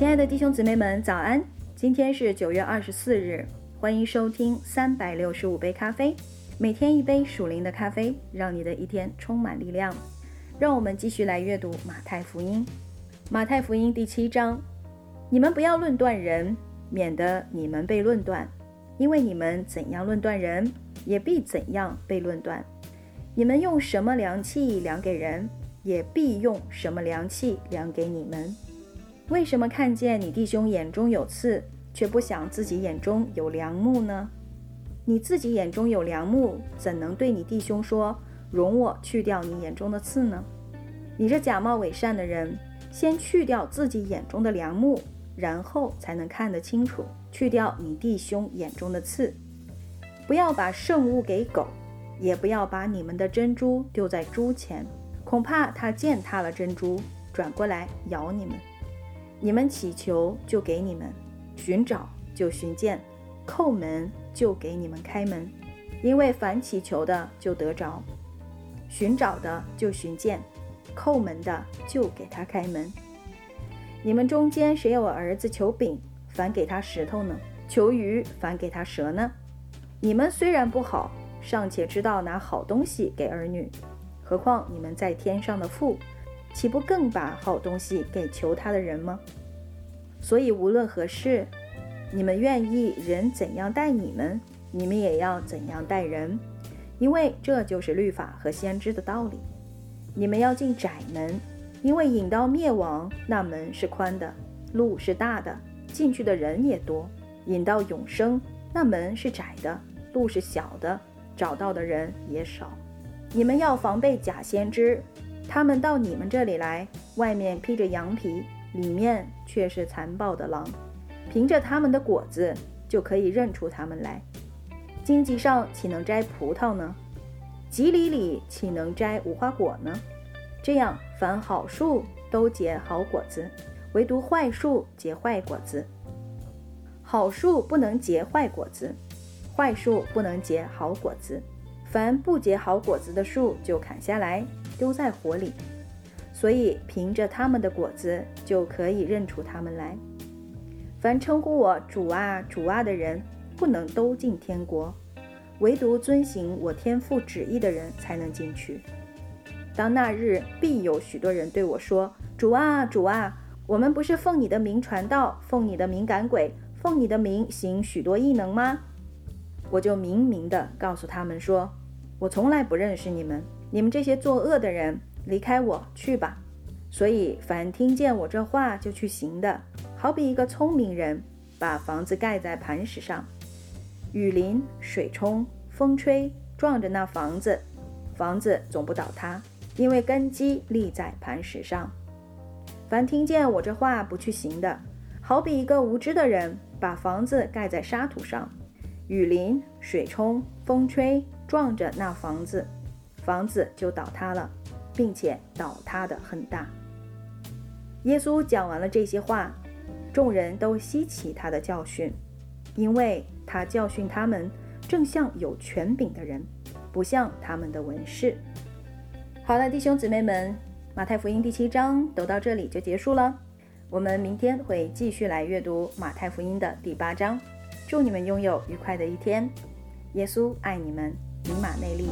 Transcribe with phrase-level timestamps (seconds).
[0.00, 1.44] 亲爱的弟兄姊妹们，早安！
[1.76, 3.44] 今天是九月二十四日，
[3.78, 6.16] 欢迎收听三百六十五杯咖啡，
[6.56, 9.94] 每天一杯属灵的咖啡，让你的一天充满力量。
[10.58, 12.64] 让我们继续来阅读马太福音。
[13.30, 14.58] 马太福音第七章，
[15.28, 16.56] 你们不要论断人，
[16.88, 18.48] 免得你们被论断，
[18.96, 20.72] 因为你们怎样论断人，
[21.04, 22.64] 也必怎样被论断。
[23.34, 25.46] 你们用什么量器量给人，
[25.82, 28.56] 也必用什么量器量给你们。
[29.30, 31.62] 为什么看见你弟兄眼中有刺，
[31.94, 34.28] 却不想自己眼中有梁木呢？
[35.04, 40.42] 你自己眼中有梁木，怎能对你弟兄说：“容我去掉你眼中的刺呢？”
[41.16, 42.58] 你这假冒伪善的人，
[42.90, 45.00] 先去掉自己眼中的梁木，
[45.36, 49.32] 然后才能看得清楚，去掉你弟兄眼中的刺。
[50.26, 51.68] 不要把圣物给狗，
[52.18, 54.84] 也不要把你们的珍珠丢在猪前，
[55.24, 57.00] 恐怕它践踏了珍珠，
[57.32, 58.56] 转过来咬你们。
[59.42, 61.08] 你们祈求，就给你们；
[61.56, 62.98] 寻找，就寻见；
[63.46, 65.50] 叩门，就给你们开门。
[66.02, 68.02] 因为凡祈求的，就得着；
[68.90, 70.38] 寻找的，就寻见；
[70.94, 72.92] 叩门的，就给他开门。
[74.02, 77.34] 你们中间谁有儿子求饼，反给他石头呢？
[77.66, 79.30] 求鱼，反给他蛇呢？
[80.00, 83.70] 你们虽然不好，尚且知道拿好东西给儿女，
[84.22, 85.96] 何况你们在天上的父？
[86.52, 89.18] 岂不更把好东西给求他的人吗？
[90.20, 91.46] 所以无论何事，
[92.12, 94.40] 你们愿意人怎样待你们，
[94.70, 96.38] 你们也要怎样待人，
[96.98, 99.38] 因为这就是律法和先知的道理。
[100.14, 101.40] 你们要进窄门，
[101.82, 104.30] 因为引到灭亡那门是宽的，
[104.74, 105.56] 路是大的，
[105.86, 107.06] 进去的人也多；
[107.46, 108.40] 引到永生
[108.74, 109.80] 那门是窄的，
[110.12, 111.00] 路是小的，
[111.36, 112.70] 找到的人也少。
[113.32, 115.00] 你们要防备假先知。
[115.52, 120.64] 他们到你们这里来，外面披着羊皮，里面却是残暴的狼。
[121.28, 122.54] 凭着他们的果子，
[122.88, 124.22] 就可以认出他们来。
[125.02, 126.94] 荆棘上岂能摘葡萄呢？
[127.68, 129.92] 棘里里岂能摘无花果呢？
[130.62, 133.50] 这样，凡好树都结好果子，
[133.92, 135.84] 唯独坏树结坏果子。
[137.02, 138.94] 好树不能结坏果子，
[139.56, 141.42] 坏树不能结好果子。
[141.90, 144.44] 凡不结好果子的树，就砍下来。
[144.78, 145.52] 丢在火里，
[146.32, 149.94] 所以凭着他们的果子就可以认出他们来。
[150.98, 153.20] 凡称呼我主啊主啊的人，
[153.58, 154.94] 不能都进天国，
[155.58, 158.80] 唯独遵行我天父旨意的人才能进去。
[159.76, 163.36] 当那日，必有许多人对我说：“主啊主啊，
[163.66, 168.78] 我们不是奉你的名传道，奉你的名赶鬼，奉你的名行许多异能吗？”
[169.70, 171.70] 我就明明的告诉他们说
[172.20, 173.42] ：“我从来不认识你们。”
[173.72, 176.36] 你们这些作恶的人，离开我去吧！
[176.90, 179.60] 所以，凡听见我这话就去行的，
[179.96, 181.22] 好比一个聪明人，
[181.56, 183.24] 把房子盖在磐石上，
[184.12, 187.56] 雨淋、水冲、风吹，撞着那房子，
[188.16, 189.40] 房子总不倒塌，
[189.76, 191.88] 因为根基立在磐石上。
[192.88, 194.76] 凡听见我这话不去行的，
[195.22, 198.50] 好比一个无知的人，把房子盖在沙土上，
[199.06, 202.64] 雨淋、水冲、风吹，撞着那房子。
[203.24, 204.48] 房子就倒塌了，
[204.94, 206.64] 并且倒塌的很大。
[208.04, 209.52] 耶稣讲完了这些话，
[210.12, 212.12] 众人都稀奇他的教训，
[212.76, 214.48] 因为他教训他们，
[214.86, 216.40] 正像有权柄的人，
[216.92, 218.38] 不像他们的文士。
[219.42, 220.54] 好了，弟兄姊妹们，
[220.94, 223.36] 马太福音第七章读到这里就结束了。
[223.90, 227.40] 我们明天会继续来阅读马太福音的第八章。
[227.88, 229.50] 祝你们拥有愉快的一天。
[230.14, 231.12] 耶稣爱你们，
[231.50, 232.08] 以马内利。